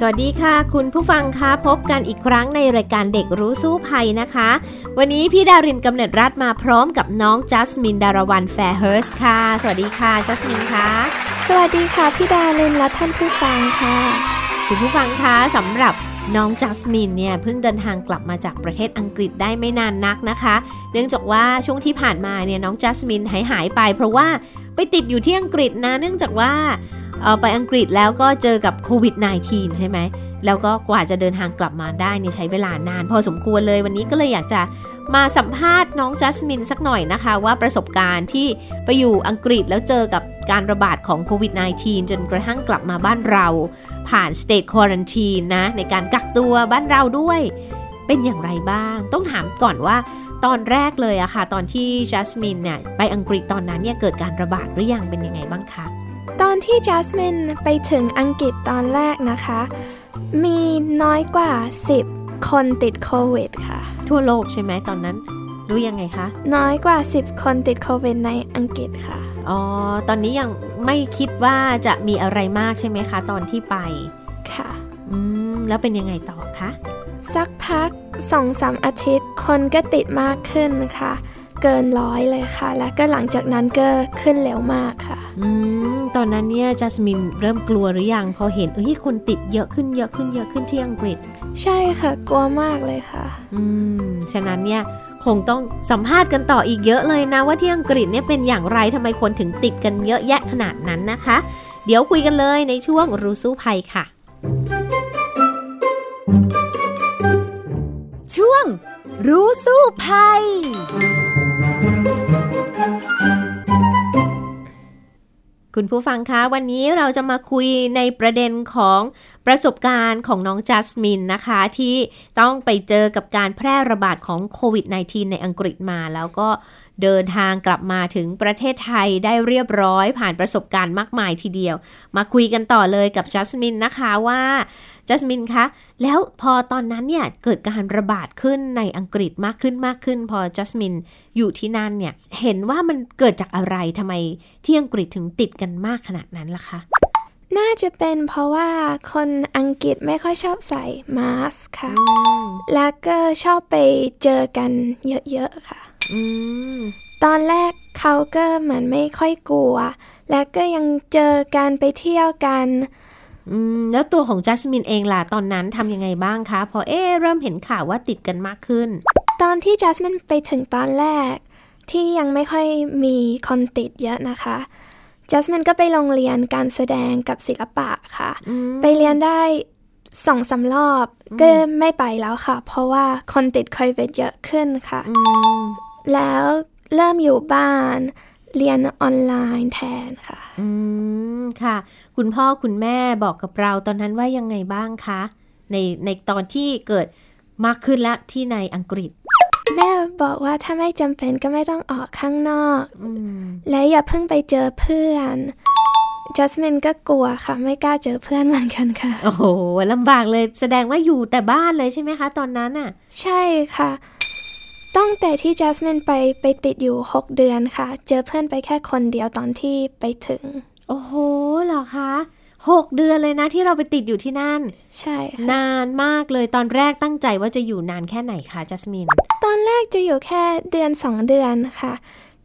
[0.00, 4.50] สวัสดีค่ะ คุณผู้ฟังคะพบกันอีกครั้งในรายการเด็กรู้สู้ภัยนะคะ
[4.98, 10.88] วันนี้พี่ดารินกำเนิดรัฐมาพร้อมกับน้องจัสมินดารวันแฟร์เฮิร์สค่ะ สวัสดีค่ะจัสมินค่ะ
[11.48, 13.96] สวัสดีค่ะพี่ดารินและท่านผู้ฟังค่ะ
[14.68, 15.94] คุณผู้ฟังคะสำหรับ
[16.36, 20.56] น้องจัสมินเนี่ยเพิ่งเดินทางกลับมาจากประเทศอังกฤษได้ไม่นานนักนะคะ
[20.92, 24.26] เนื่องจากว่าช่วงที่ผ่านมาเนี่ยน้องจัสมินหายหายไป เพราะว่า
[24.74, 26.52] ไปติดอยู่ที่อังกฤษนะ เนื่องจากว่า
[27.40, 29.14] ไปอังกฤษแล้วก็เจอกับโควิด
[29.48, 29.98] -19 ใช่ไหม
[30.46, 34.60] แล้วก็กว่าจะเดินทางกลับมาได้เนี่ยใช้เวลานานพอสมควรเลยวันนี้ก็เลยอยากจะ
[35.14, 38.46] มาสัมภาษณ์น้องจัสมินสักหน่อยนะคะ ว่าประสบการณ์ที่
[38.84, 43.46] ไปอยู่อังกฤษแล้วเจอกับการระบาดของโควิด -19 จนกระทั่งกลับมาบ้านเรา
[44.08, 47.40] ผ่านสเตทควอรันทีนนะ ในการกักตัวบ้านเราด้วย
[48.06, 49.96] เป็นอย่างไรบ้าง ต้องถามก่อนว่า
[50.44, 55.86] ตอนแรกเลยอะค่ะ ตอนที่จัสมินเนี่ยไปอังกฤษตอนนั้นเนี่ยเกิดการระบาดหรือยังเป็นยังไงบ้างคะ
[56.40, 59.60] ตอนที่จัสมินไปถึงอังกฤษตอนแรกนะคะ
[60.44, 60.60] มี
[61.02, 61.52] น้อยกว่า
[62.00, 65.16] 10 คนติดโควิดค่ะ ทั่วโลกใช่ไหมตอนนั้น
[65.68, 69.60] รู้ยังไงคะ น้อยกว่า 10 คนติดโควิดในอังกฤษค่ะ อ๋อ
[70.08, 70.50] ตอนนี้ยัง
[70.86, 73.76] ไม่คิดว่าจะมีอะไรมากใช่ไหมคะ ตอนที่ไป
[74.54, 74.70] ค่ะ
[75.10, 75.18] อื
[75.54, 76.70] ม แล้วเป็นยังไงต่อคะ
[77.34, 77.90] สักพัก
[78.30, 81.12] สองสามอาทิตย์ คนก็ติดมากขึ้นค่ะ
[81.62, 83.88] เกินร้อยเลยค่ะ และก็หลังจากนั้นก็
[84.20, 85.48] ขึ้นเร็วมากค่ะ อื
[85.94, 91.18] ม ตอนนั้นเนี่ยจัสมินเริ่มกลัวหรือยังพอเห็นเอ้ยคนติดเยอะขึ้นเยอะขึ้นเยอะขึ้นที่อังกฤษ
[91.62, 93.62] ใช่ค่ะ กลัวมากเลยค่ะ อื
[94.08, 94.82] ม ฉะนั้นเนี่ย
[95.24, 95.60] คงต้อง
[95.90, 101.36] สัมภาษณ์กันต่ออีกเยอะเลยนะว่าที่อังกฤษเนี่ยเป็นอย่างไรทำไมคนถึงติดกันเยอะแยะขนาดนั้นนะคะ
[101.86, 104.04] เดี๋ยวคุยกันเลยในช่วงรู้สู้ภัยค่ะ
[108.36, 108.64] ช่วง
[109.26, 110.42] รู้สู้ภัย
[115.76, 119.00] คุณผู้ฟังคะ วันนี้เราจะมาคุยในประเด็นของ
[119.46, 121.96] ประสบการณ์ของน้องจัสมินนะคะ ที่
[122.40, 126.48] ต้องไปเจอกับการแพร่ระบาดของโควิด -19 ในอังกฤษมา แล้วก็
[127.02, 131.76] เดินทางกลับมาถึงประเทศไทยได้เรียบร้อยผ่านประสบการณ์มากมายทีเดียว
[132.16, 134.42] มาคุยกันต่อเลยกับจัสมินนะคะว่า
[135.08, 135.64] จัสมินคะ
[136.02, 140.94] แล้วพอตอนนั้นเนี่ยเกิดการระบาดขึ้นในอังกฤษมากขึ้นมากขึ้น พอจัสมิน
[141.36, 144.14] อยู่ที่นั่นเนี่ยเห็นว่ามันเกิดจากอะไรทำไม
[144.64, 146.78] ที่อังกฤษถึงติดกันมากขนาดนั้นล่ะคะ
[147.58, 148.70] น่าจะเป็นเพราะว่า
[149.12, 150.84] คนอังกฤษไม่ค่อยชอบใส่
[151.16, 151.90] มาสค่ะ
[152.74, 153.76] แล้วก็ชอบไป
[154.22, 154.70] เจอกัน
[155.30, 155.80] เยอะๆค่ะ
[157.24, 159.76] ตอนแรกเขาก็เหมือนไม่ค่อยกลัว
[160.30, 162.66] แล้วก็ยังเจอกันไปเที่ยวกัน
[163.52, 168.88] อืมแล้วตัวของจัสมินเองล่ะตอนนั้นทำยังไงบ้างคะ พอเอ๊เริ่มเห็นข่าวว่าติดกันมากขึ้น
[169.42, 171.34] ตอนที่จัสมินไปถึงตอนแรก
[171.90, 172.66] ที่ยังไม่ค่อย
[173.04, 173.16] มี
[173.48, 174.56] คนติดเยอะนะคะ
[175.30, 178.30] จัสมินก็ไปโรงเรียนการแสดงกับศิลปะค่ะ
[178.82, 179.42] ไปเรียนได้
[180.26, 181.06] สองสารอบ
[181.40, 185.00] ก็ไม่ไปแล้วค่ะ เพราะว่าคนติดโควิดเยอะขึ้นค่ะ
[186.14, 186.44] แล้ว
[186.94, 187.98] เริ่มอยู่บ้าน
[188.56, 190.68] เรียนออนไลน์แทนค่ะ อื
[191.40, 191.76] ม ค่ะ
[192.16, 195.20] คุณพ่อคุณแม่บอกกับเราตอนนั้นว่ายังไงบ้างคะ
[195.72, 197.06] ในในตอนที่เกิด
[197.64, 199.10] มากขึ้นแล้วที่ในอังกฤษ
[199.76, 199.90] แม่
[200.22, 203.04] บอกว่าถ้าไม่จำเป็นก็ไม่ต้องออกข้างนอกอ
[203.70, 205.36] และอย่าเพิ่งไปเจอเพื่อน
[206.36, 209.44] จัสมินก็กลัวค่ะ ไม่กล้าเจอเพื่อนเหมือนกันค่ะ โอ้โห
[209.92, 213.40] ลำบากเลยแสดงว่าอยู่แต่บ้านเลยใช่ไหมคะ ตอนนั้นอะ ใช่
[213.76, 213.90] ค่ะ
[214.96, 220.42] ตั้งแต่ที่จัสมินไปไปติดอยู่ 6 เดือนค่ะ เจอเพื่อนไปแค่คนเดียวตอนที่ไปถึง
[220.88, 221.12] โอ้โห
[221.66, 222.12] เหรอคะ
[222.70, 224.60] หกเดือนเลยนะที่เราไปติดอยู่ที่นั่น
[225.00, 229.06] ใช่ค่ะนานมากเลยตอนแรกตั้งใจว่าจะอยู่นานแค่ไหนคะจัสมิน
[229.44, 231.94] ตอนแรกจะอยู่แค่เดือนสองเดือนค่ะ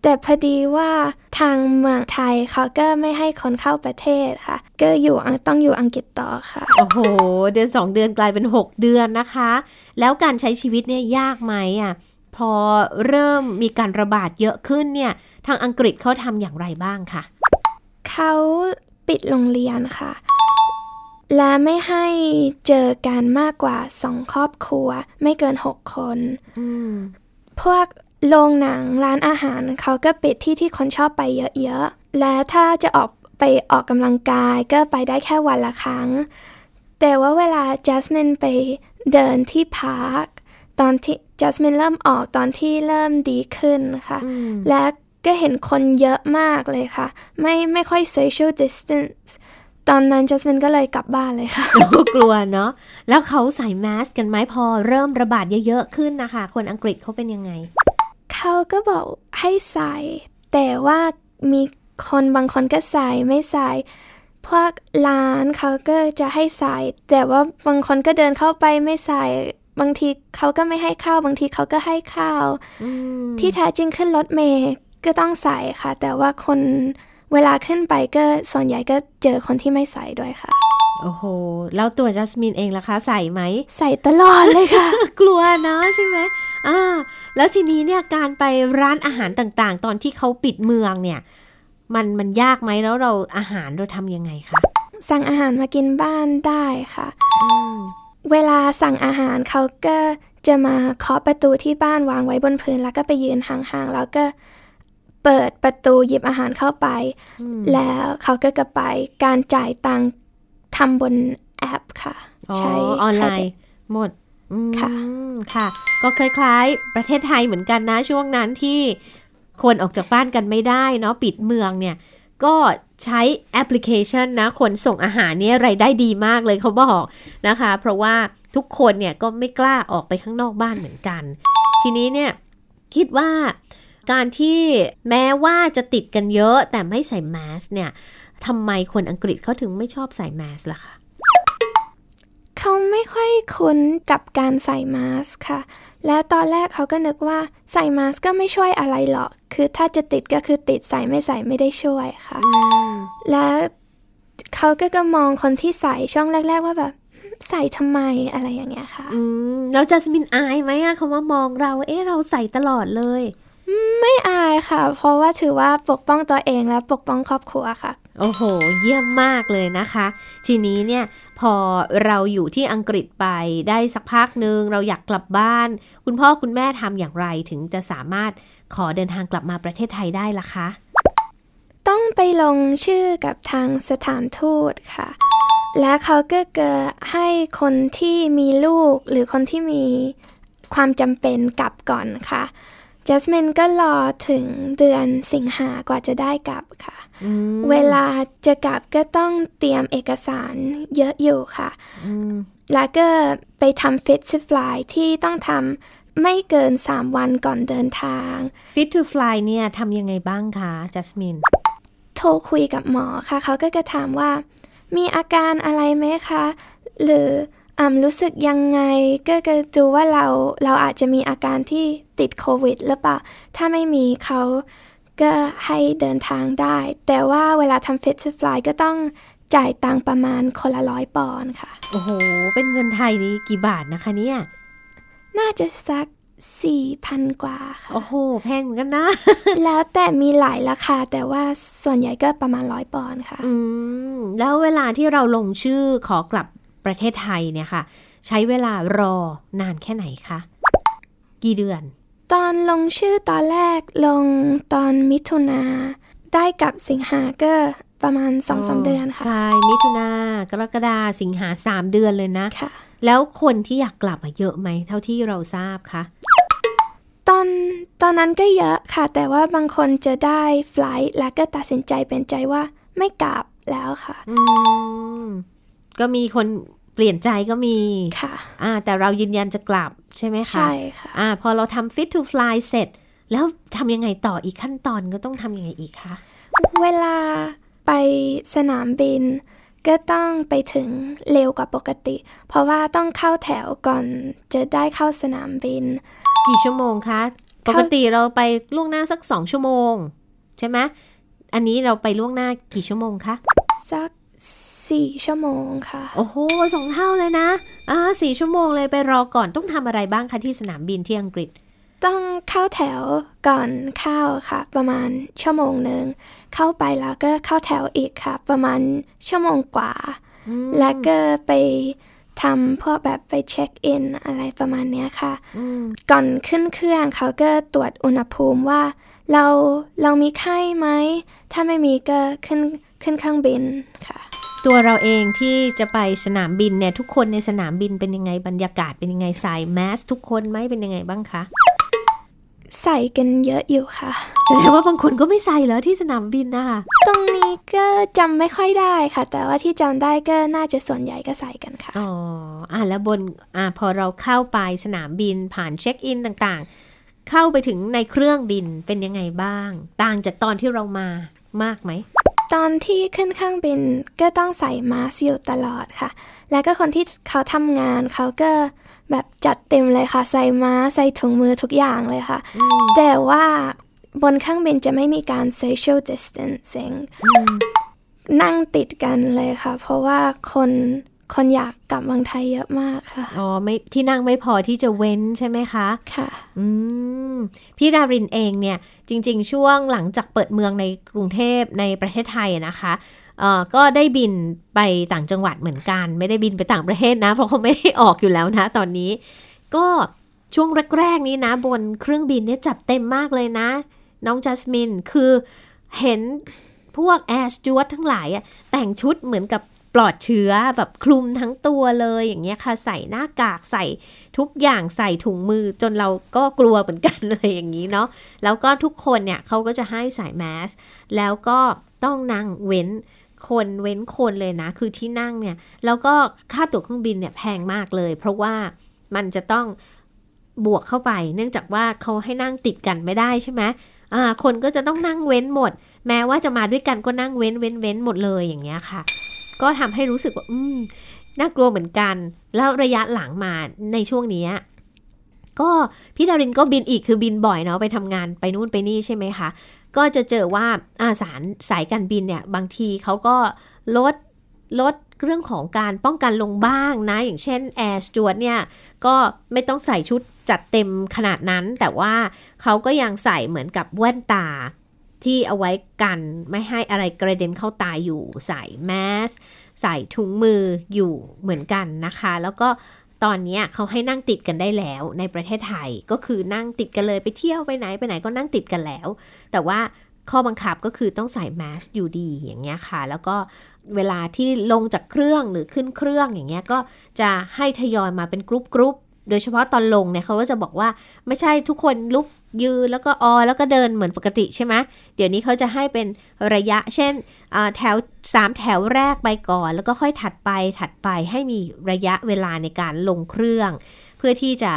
[0.02, 0.92] แต่พอดีว่า
[1.40, 5.16] ทางเมืองไทยเขาก็ไม่ให้คนเข้าประเทศค่ะ ก็อยู่
[5.48, 6.98] ต้องอยู่อังกฤษต่อค่ะ โอ้โห
[7.54, 9.52] เดือนสองเดือนกลายเป็น6เดือนนะคะ
[10.00, 11.94] แล้วการใช้ชีวิตเนี่ยยากไหมอะ
[12.36, 12.52] พอ
[13.08, 15.14] เริ่มมีการระบาดเยอะขึ้นเนี่ย
[15.48, 17.24] ทางอังกฤษเขาทำอย่างไรบ้างคะ
[18.10, 18.34] เขา
[19.08, 20.14] ปิดโรงเรียนค่ะ
[21.36, 22.06] และไม่ให้
[22.68, 24.90] เจอกันมากกว่าสองครอบครัว
[25.22, 26.18] ไม่เกินหกคน
[27.62, 27.86] พวก
[28.28, 31.22] โรงหนังร้านอาหารเขาก็ปิดที่ที่คนชอบไป
[31.62, 33.10] เยอะๆ และถ้าจะออก
[33.40, 36.10] ไปออกกำลังกายก็ไปได้แค่วันละครั้ง
[37.00, 38.46] แต่ว่าเวลาจัสมินไป
[39.14, 40.26] เดินที่พาร์ค
[40.80, 44.20] ตอนที่ จัสมินเริ่มออกตอนที่เริ่มดีขึ้นค่ะ
[44.70, 44.84] และ
[45.26, 47.08] ก็เห็นคนเยอะมากเลยค่ะ
[47.42, 49.30] ไม่ไม่ค่อย social distance
[49.90, 51.66] ตอนนั้นจัสมินก็เลยกลับบ้านเลยค่ะ
[52.16, 52.70] กลัวเนาะ
[53.10, 57.52] แล้วเขาใส่แมสกันไหมพอเริ่มระบาดเยอะๆขึ้นนะคะ คนอังกฤษเขาเป็นยังไง
[58.34, 59.06] เขาก็บอก
[59.40, 59.96] ให้ใส่
[60.54, 61.00] แต่ว่า
[61.52, 61.62] มี
[62.10, 63.70] คนบางคนก็ใส่ไม่ใส่
[64.48, 64.72] พวก
[65.08, 66.78] ร้านเขาก็จะให้ใส่
[67.10, 69.24] แต่ว่าบางคนก็เดินเข้าไปไม่ใส่
[69.80, 72.34] บางทีเขาก็ไม่ให้เข้าบางทีเขาก็ให้เข้า
[73.40, 74.72] ที่แท้จริงขึ้นรถเมย์
[75.06, 76.60] ก็ต้องใส่ค่ะ แต่ว่าคน
[77.34, 80.52] เวลาขึ้นไปก็ส่วนใหญ่ก็เจอคนที่ไม่ใส่ด้วยค่ะ
[81.02, 81.24] โอ้โห
[81.76, 83.42] แล้วตัวจัสมินเองล่ะคะ ใส่ไหม
[83.78, 84.88] ใส่ตลอดเลยค่ะ
[85.20, 86.18] กลัวเนาะใช่ไหม
[86.68, 86.80] อ่า
[87.36, 88.44] แล้วทีนี้เนี่ยการไป
[88.82, 91.20] ร้านอาหารต่างๆ ตอนที่เขาปิดเมืองเนี่ย
[91.96, 94.60] มันมันยากไหมแล้วเราอาหารเราทำยังไงคะ
[95.10, 96.66] สั่งอาหารมากินบ้านได้
[96.96, 97.08] ค่ะ
[98.32, 99.98] เวลาสั่งอาหารเขาก็
[100.48, 104.24] จะมาเคาะประตูที่บ้านวางไว้บนพื้นแล้วก็ไปยืนห่างๆแล้วก็
[105.24, 106.88] เปิดประตูหยิบอาหารเข้าไป
[107.74, 108.82] แล้วเขาก็กระไป
[109.24, 110.02] การจ่ายตัง
[110.78, 111.14] ทำบน
[111.60, 112.16] แอปค่ะ
[112.58, 113.52] ใช้ออนไลน์
[113.92, 114.10] หมด
[114.80, 114.92] ค่ะ
[115.56, 115.68] ค่ะ
[116.02, 118.80] ก็คล้ายๆ ประเทศไทยเหมือนกันนะช่วงนั้นที่
[119.64, 121.96] คนออกจากบ้านกันไม่ได้เนาะปิดเมืองเนี่ย
[122.46, 122.56] ก็
[123.04, 123.22] ใช้
[123.52, 127.04] แอปพลิเคชันนะคนส่งอาหารเนี่ยไรายได้ดีมากเลยเขาบอก
[127.48, 128.16] นะคะ เพราะว่า
[128.56, 131.24] ทุกคนเนี่ยก็ไม่กล้าออกไปข้างนอกบ้านเหมือนกัน
[131.82, 132.32] ทีนี้เนี่ย
[132.96, 133.30] คิดว่า
[134.12, 134.60] การที่
[135.10, 137.90] แม้ว่าจะติดกันเยอะแต่ไม่ใส่แมสเนี่ย
[138.46, 140.94] ทำไมคนอังกฤษเขาถึงไม่ชอบใส่แมสล่ะคะ
[142.60, 143.80] เขาไม่ค่อยคุ้น
[144.12, 145.60] กับการใส่มาสค่ะ
[146.06, 147.40] และตอนแรกเขาก็นึกว่า
[147.74, 152.40] ใส่มาสก็ไม่ช่วยอะไรหรอก คือถ้าจะติดก็คือติดใส่ไม่ใส่ไม่ได้ช่วยค่ะ
[153.32, 153.48] และ
[154.56, 156.94] เขาก็ก็มองคนที่ใส่ช่วงแรก ๆ ว่าแบบ
[157.50, 158.00] ใส่ทำไม
[158.34, 159.22] อะไรอย่างเงี้ยค่ะ อื
[159.60, 163.24] มแล้วจัสมินอายไหมอะเขาว่ามองเรา เอ๊ะเราใส่ตลอดเลย
[164.00, 168.42] ไม่อายค่ะ เพราะว่าถือว่าปกป้องตัวเองและปกป้องครอบครัวค่ะ โอ้โห
[168.82, 170.06] เยี่ยมมากเลยนะคะ
[170.48, 171.04] ทีนี้เนี่ย
[171.40, 171.54] พอ
[172.06, 173.26] เราอยู่ที่อังกฤษไป
[173.70, 175.70] ได้สักพักหนึ่งเราอยากกลับบ้าน
[176.06, 178.32] คุณพ่อคุณแม่ทำอย่างไรถึงจะสามารถ
[178.76, 180.68] ขอเดินทางกลับมาประเทศไทยได้ล่ะคะ
[181.90, 185.08] ต้องไปลงชื่อกับทางสถานทูตค่ะ
[185.80, 187.28] และเขาก็เกิดให้
[187.60, 189.84] คนที่มีลูกหรือคนที่มี
[190.76, 192.44] ความจำเป็นกลับก่อนค่ะ
[193.08, 193.96] จัสมินก็รอ
[194.30, 194.46] ถึง
[194.78, 196.98] เดือนสิงหากว่าจะได้กลับค่ะ
[197.70, 198.06] เวลา
[198.46, 200.56] จะกลับก็ต้องเตรียมเอกสาร
[200.96, 201.70] เยอะอยู่ค่ะ
[202.74, 203.08] แล้วก็
[203.60, 208.36] ไปทำ Fit to Fly ที่ต้องทำไม่เกิน 3 วันก่อนเดินทาง
[208.74, 211.38] Fit to Fly เนี่ยทำยังไงบ้างคะจัสมิน
[212.16, 214.32] โทรคุยกับหมอค่ะ เขาก็จะถามว่า
[214.96, 216.44] มีอาการอะไรไหมคะ
[217.04, 217.30] หรือ
[217.80, 218.80] อืมรู้สึกยังไง
[219.28, 220.26] ก็จะดูว่าเรา
[220.64, 221.86] เราอาจจะมีอาการที่
[222.20, 223.18] ติดโควิดหรือเปล่า
[223.56, 224.42] ถ้าไม่มีเขา
[225.22, 225.32] ก็
[225.66, 226.78] ให้เดินทางได้
[227.08, 228.98] แต่ว่าเวลาทำฟิตฟลายก็ต้อง
[229.56, 232.10] จ่ายตังประมาณคนละร้อยปอนด์ค่ะ โอ้โห
[232.54, 234.38] เป็นเงินไทยนี่กี่บาทนะคะเนี่ย
[235.40, 236.08] น่าจะสัก
[236.64, 239.08] สี่พันกว่าค่ะ โอ้โห แพงเหมือนกันนะ
[239.64, 241.44] แล้วแต่มีหลายราคา แต่ว่า
[241.84, 243.54] ส่วนใหญ่ก็ประมาณร้อยปอนด์ค่ะ อื
[244.16, 246.48] ม แล้วเวลาที่เราลงชื่อขอกลับ
[246.86, 247.84] ประเทศไทยเนี่ยค่ะ
[248.28, 249.16] ใช้เวลารอ
[249.60, 250.40] นานแค่ไหนคะ
[251.44, 251.82] กี่เดือน
[252.34, 254.26] ตอนลงชื่อตอนแรกลง
[254.74, 255.64] ตอนมิถุนา
[256.34, 257.54] ได้กับสิงหาก็
[258.04, 260.10] ประมาณสองสาเดือนค่ะ ใช่ มิถุนา
[260.52, 262.72] กรกฎาสิงหาสามเดือนเลยนะค่ะ
[263.06, 266.04] แล้วคนที่อยากกลับมาเยอะไหม เท่าที่เราทราบคะ
[267.30, 267.48] ตอน
[268.02, 272.62] ตอนนั้นก็เยอะค่ะ แต่ว่าบางคนจะได้ไฟล์แล้วก็ตัดสินใจเป็นใจว่า
[272.98, 274.38] ไม่กลับแล้วค่ะ อื
[275.26, 275.28] ม
[276.00, 276.48] ก็มีคน
[276.96, 277.78] เปลี่ยนใจก็มี
[278.22, 278.34] ค่ะ
[278.64, 282.88] อ่าแต่เรายืนยันจะกลับใช่ไหมคะ ใช่ค่ะอ่าพอเราทำ fit to fly เสร็จ
[283.32, 283.44] แล้ว
[283.76, 286.14] ทำยังไงต่ออีกขั้นตอนก็ต้องทำยังไงอีกคะ
[286.82, 287.18] เวลา
[287.86, 287.92] ไป
[288.56, 289.24] สนามบิน
[289.88, 290.90] ก็ต้องไปถึง
[291.32, 292.16] เร็วกว่าปกติ
[292.48, 294.06] เพราะว่าต้องเข้าแถวก่อน
[294.54, 295.84] จะได้เข้าสนามบิน
[296.48, 297.22] กี่ชั่วโมงคะ
[297.68, 298.42] ปกติเราไป
[298.76, 299.94] ล่วงหน้าสักสองชั่วโมง
[300.60, 300.78] ใช่ไหม
[301.54, 303.36] อันนี้เราไปล่วงหน้ากี่ชั่วโมงคะ
[303.92, 304.10] สัก
[304.90, 306.36] สี่ชั่วโมงค่ะ โอ้โห
[306.74, 307.48] สองเท่าเลยนะ
[307.90, 311.50] อ่าสี่ชั่วโมงเลยไปรอก่อนต้องทำอะไรบ้างคะที่สนามบินที่อังกฤษ
[312.06, 313.02] ต้องเข้าแถว
[313.48, 315.10] ก่อนเข้าค่ะ ประมาณ
[315.42, 316.06] ชั่วโมงหนึ่ง
[316.56, 318.80] เข้าไปแล้วก็เข้าแถวอีกค่ะ ประมาณ
[319.28, 319.94] ชั่วโมงกว่า
[320.80, 321.52] แล้วก็ไป
[322.42, 325.34] ทำพวกแบบไปเช็คอินอะไรประมาณนี้ค่ะ
[326.12, 328.82] ก่อนขึ้นเครื่องเขาก็ตรวจอุณหภูมิว่า
[329.32, 329.46] เรา
[330.02, 330.88] เรามีไข้ไหม
[331.52, 332.62] ถ้าไม่มีก็ขึ้น
[333.04, 333.62] ขึ้นเครื่องบิน
[334.08, 334.20] ค่ะ
[334.66, 341.44] ตัวเราเองที่จะไปสนามบินเนี่ยทุกคนในสนามบินเป็นยังไงบรรยากาศเป็นยังไงใส่แมสทุกคนไหมเป็นยังไงบ้างคะ
[342.84, 344.12] ใส่กันเยอะอยู่ค่ะ
[344.46, 347.86] แสดงว่าบางคนก็ไม่ใส่เหรอที่สนามบินนะคะตรงนี้ก็
[348.18, 352.10] จำไม่ค่อยได้ค่ะ แต่ว่าที่จำได้ก็น่าจะส่วนใหญ่ก็ใส่กันค่ะอ๋อ
[352.74, 353.20] อะแล้วบน
[353.58, 359.70] อะพอเราเข้าไปสนามบินผ่านเช็คอินต่างๆ เข้าไปถึงในเครื่องบินเป็นยังไงบ้าง
[360.04, 361.08] ต่างจากตอนที่เรามา
[361.64, 361.92] มากไหม
[362.54, 363.80] ตอนที่ขึ้นเครื่องบิน
[364.22, 366.10] ก็ต้องใส่มาสก์อยู่ตลอดค่ะ
[366.52, 368.52] แล้วก็คนที่เขาทำงานเขาก็
[369.12, 372.40] แบบจัดเต็มเลยค่ะ ใส่มาสก์ใส่ถุงมือทุกอย่างเลยค่ะ
[372.98, 373.46] แต่ว่า
[374.24, 376.96] บนเครื่องบินจะไม่มีการ social distancing
[378.42, 380.20] นั่งติดกันเลยค่ะ เพราะว่า
[380.54, 380.72] คน
[381.36, 386.28] คนอยากกลับเมืองไทยเยอะมากค่ะ อ๋อไม่ที่นั่งไม่พอที่จะเว้นใช่ไหมคะ ค่ะ
[386.60, 386.66] อื
[387.34, 387.36] ม
[387.78, 388.78] พี่ดารินเองเนี่ย
[389.10, 392.94] จริง ๆ ช่วงหลังจากเปิดเมืองในกรุงเทพในประเทศไทยอะนะคะ
[393.40, 394.32] เอ่อก็ได้บิน
[394.76, 394.80] ไป
[395.14, 399.12] ต่างจังหวัดเหมือนกัน ไม่ได้บินไปต่างประเทศนะ เพราะเขาไม่ได้ออกอยู่แล้วนะ ตอนนี้
[399.76, 399.86] ก็
[400.56, 403.70] ช่วงแรกๆนี้นะ บนเครื่องบินเนี่ยจัดเต็มมากเลยนะ
[404.26, 405.32] น้องจัสมินคือ
[406.00, 406.22] เห็น
[406.98, 409.62] พวกแอร์สจวตทั้งหลายอะแต่งชุดเหมือนกับ
[409.94, 413.84] ปลอดเชื้อแบบคลุมทั้งตัวเลยอย่างเงี้ยค่ะ ใส่หน้ากากใส่
[414.38, 418.08] ทุกอย่างใส่ถุงมือจนเราก็กลัวเหมือนกันอะไรอย่างนี้เนาะ
[418.44, 420.70] แล้วก็ทุกคนเนี่ยเขาก็จะให้ใส่แมส
[421.16, 421.60] แล้วก็
[422.04, 422.90] ต้องนั่งเว้น
[423.48, 426.14] คนเว้นคนเลยนะ คือที่นั่งเนี่ย แล้วก็
[426.54, 428.54] ค่าตั๋วเครื่องบินเนี่ยแพงมากเลย เพราะว่า
[429.16, 429.68] มันจะต้อง
[430.66, 433.62] บวกเข้าไป เนื่องจากว่าเขาให้นั่งติดกันไม่ได้ใช่ไหม
[434.14, 435.72] อ่าคนก็จะต้องนั่งเว้นหมด
[436.08, 439.02] แม้ว่าจะมาด้วยกันก็นั่งเว้นเว้นเว้นหมดเลยอย่างเงี้ยค่ะ
[439.62, 440.78] ก็ทำให้รู้สึกว่า อืม
[441.40, 442.16] น่ากลัวเหมือนกัน
[442.56, 443.54] แล้วระยะหลังมา
[443.94, 444.48] ในช่วงนี้
[445.62, 445.72] ก็
[446.16, 449.50] พี่ดารินก็บินอีกคือบินบ่อยเนาะไปทำงานไปนู่นไปนี่ใช่ไหมคะ
[449.98, 450.66] ก็จะเจอว่า
[451.04, 453.36] อาสารสายการบินเนี่ย บางทีเขาก็
[453.98, 454.16] ลด
[454.80, 458.60] ลดเรื่องของการป้องกันลงบ้างนะ อย่างเช่นแอร์สจวดเนี่ย
[459.06, 459.16] ก็
[459.54, 462.14] ไม่ต้องใส่ชุดจัดเต็มขนาดนั้น แต่ว่า
[462.62, 464.48] เขาก็ยังใส่เหมือนกับแว่นตา
[465.26, 465.72] ที่เอาไว้
[466.04, 468.92] กันไม่ให้อะไรกระเด็นเข้าตาอยู่ ใส่แม
[469.28, 469.30] ส
[469.82, 470.62] ใส่ถุงมือ
[470.94, 472.68] อยู่เหมือนกันนะคะ แล้วก็
[473.24, 479.08] ตอนนี้เขาให้นั่งติดกันได้แล้วในประเทศไทยก็คือนั่งติดกันเลยไปเที่ยวไปไหนไปไหนก็นั่งติดกันแล้ว
[479.52, 479.80] แต่ว่า
[480.32, 483.36] ข้อบังคับก็คือต้องใส่แมสอยู่ดีอย่างเงี้ยค่ะ แล้วก็
[483.96, 486.78] เวลาที่ลงจากเครื่องหรือขึ้นเครื่องอย่างเงี้ยก็
[487.20, 488.96] จะให้ทยอยมาเป็น group group
[489.30, 490.90] โดยเฉพาะตอนลงเนี่ยเขาก็จะบอกว่า
[491.28, 492.28] ไม่ใช่ทุกคนลุก
[492.64, 494.74] ยืนแล้วก็ออแล้วก็เดินเหมือนปกติใช่ไหม
[495.16, 496.08] เดี๋ยวนี้เขาจะให้เป็น
[496.54, 497.14] ระยะ เช่น
[497.76, 497.96] แถว
[498.34, 501.60] สามแถวแรกไปก่อน แล้วก็ค่อยถัดไปถัดไปให้มี
[501.92, 503.72] ระยะเวลาในการลงเครื่อง
[504.18, 504.74] เพื่อที่จะ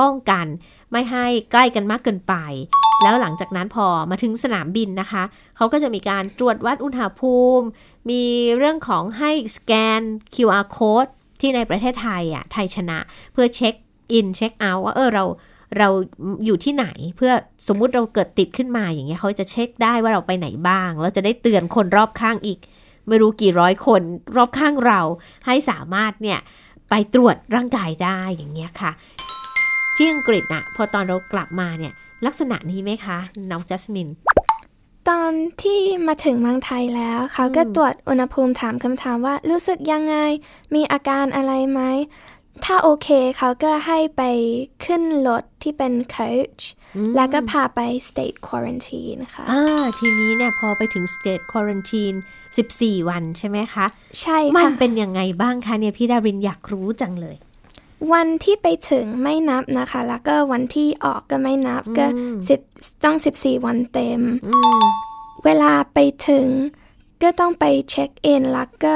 [0.00, 0.46] ป้องกัน
[0.92, 2.34] ไม่ให้ใกล้กันมากเกินไป
[3.02, 5.22] แล้วหลังจากนั้นพอมาถึงสนามบินนะคะ
[5.56, 7.66] เขาก็จะมีการตรวจวัดอุณหภูมิ
[8.10, 8.22] มี
[8.58, 10.00] เรื่องของให้สแกน
[10.34, 11.10] QR code
[11.40, 12.98] ที่ในประเทศไทยอะไทยชนะ
[13.32, 13.74] เพื่อเช็ค
[14.12, 15.24] อินเช็คเอาท์ว่าเออเรา
[15.78, 15.88] เรา
[16.44, 16.86] อยู่ที่ไหน
[17.16, 17.32] เพื่อ
[17.68, 22.58] สมมุติเราเกิดติดขึ้นมาอย่างเงี้ยเขาจะเช็คได้ว่าเราไปไหนบ้าง แล้วจะได้เตือนคนรอบข้างอีก
[23.08, 24.02] ไม่รู้กี่ร้อยคน
[24.36, 25.00] รอบข้างเรา
[25.46, 26.38] ให้สามารถเนี่ย
[26.90, 28.90] ไปตรวจร่างกายได้อย่างเงี้ยค่ะ
[29.96, 31.92] ที่อังกฤษน่ะพอตอนเรากลับมาเนี่ย
[32.26, 33.18] ลักษณะนี้ไหมคะ
[33.50, 34.08] น้องจัสมิน
[35.08, 40.16] ตอนที่มาถึงเมืองไทยแล้ว เขาก็ตรวจอุณหภูมิถามคำถามว่ารู้สึกยังไง
[40.74, 41.80] มีอาการอะไรไหม
[42.66, 44.22] ถ้าโอเคเขาก็ให้ไป
[44.84, 46.62] ขึ้นรถที่เป็น coach
[47.16, 52.16] แล้วก็พาไป state quarantine ค่ะอ่าทีนี้เนี่ยพอไปถึง state quarantine
[52.62, 53.86] 14 วันใช่ไหมคะ
[54.20, 57.36] ใช่มันค่ะเป็นยังไงบ้างคะเนี่ยพี่ดารินอยากรู้จังเลย
[58.12, 62.06] วันที่ไปถึงไม่นับนะคะ แล้วก็วันที่ออกก็ไม่นับก็
[62.48, 62.60] สิบ
[63.04, 64.82] ต้อง 14 วันเต็มอืม
[65.44, 65.98] เวลาไป
[66.28, 66.48] ถึง
[67.22, 68.94] ก็ต้องไปเช็คอินแล้วก็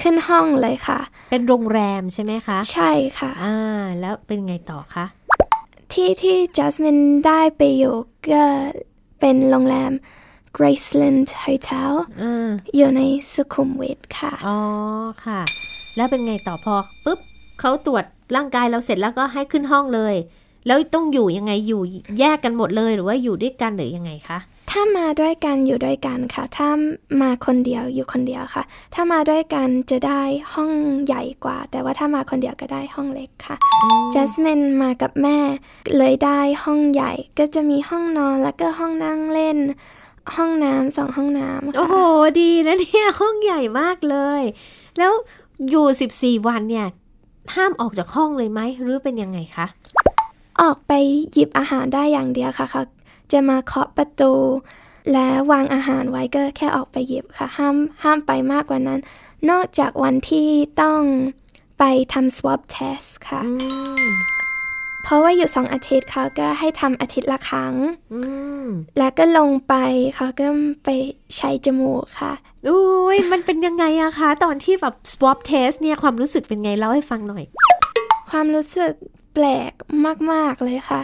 [0.00, 0.98] ขึ้นห้องเลยค่ะ
[1.30, 3.56] เป็นโรงแรมใช่ไหมคะ ใช่ค่ะ อ่า
[4.00, 5.04] แล้วเป็นไงต่อคะ
[5.92, 7.94] ที่ที่จัสมินได้ไปอยู่
[8.30, 8.44] ก็
[9.20, 9.92] เป็นโรงแรม
[10.56, 13.00] Graceland Hotel อ่าอยู่ใน
[13.32, 14.58] สุขุมวิทค่ะ อ๋อ
[15.24, 15.40] ค่ะ
[15.96, 17.18] แล้วเป็นไงต่อพอปุ๊บ
[17.60, 18.04] เขาตรวจ
[18.36, 20.14] ร่างกายเราเสร็จแล้วก็ให้ขึ้นห้องเลย
[20.66, 21.80] แล้วต้องอยู่ยังไงอยู่
[22.20, 24.38] แยกกันหมดเลยหรือว่าอยู่ด้วยกันหรือยังไงคะ
[24.74, 26.68] ถ้ามาด้วยกันอยู่ด้วยกันค่ะ ถ้า
[27.20, 28.62] มาคนเดียวอยู่คนเดียวค่ะ
[28.94, 30.22] ถ้ามาด้วยกันจะได้
[30.54, 30.72] ห้อง
[31.04, 33.56] ใหญ่กว่า แต่ว่าถ้ามาคนเดียวก็ได้ห้องเล็กค่ะ
[34.14, 35.38] จัสมินมากับแม่
[35.96, 39.58] เลยได้ห้องใหญ่ ก็จะมีห้องนอนแล้วก็ห้องนั่งเล่น
[40.36, 41.96] ห้องน้ำสองห้องน้ำโอ้ค่ะโห
[42.40, 44.42] ดีนะเนี่ยห้องใหญ่มากเลย
[44.98, 45.12] แล้ว
[45.70, 46.86] อยู่ 14 วันเนี่ย
[47.54, 49.66] ห้ามออกจากห้องเลยไหมหรือเป็นยังไงคะ
[50.60, 50.92] ออกไป
[51.32, 52.82] หยิบอาหารได้อย่างเดียวค่ะเขา
[53.32, 54.32] จะมาเคาะประตู
[55.12, 59.00] และวางอาหารไว้ก็แค่ออกไปหยิบค่ะ ห้ามห้ามไปมากกว่านั้น
[59.50, 60.48] นอกจากวันที่
[60.82, 61.02] ต้อง
[61.78, 63.42] ไปทำ swab test ค่ะ
[65.02, 67.74] เพราะว่าอยู่สองอาทิตย์เขาก็ให้ทำอาทิตย์ละครั้ง
[68.98, 69.74] แล้วก็ลงไป
[70.16, 70.46] เขาก็
[70.84, 70.88] ไป
[71.36, 72.32] ใช้จมูกค่ะ
[72.68, 77.44] อุ้ยมันเป็นยังไงอะคะ ตอนที่แบบ swab test เนี่ยความรู้สึกเป็นไงเล่าให้ฟังหน่อย
[78.30, 78.92] ความรู้สึก
[79.34, 79.72] แปลก
[80.32, 81.00] มาก ๆ เลยค่ะ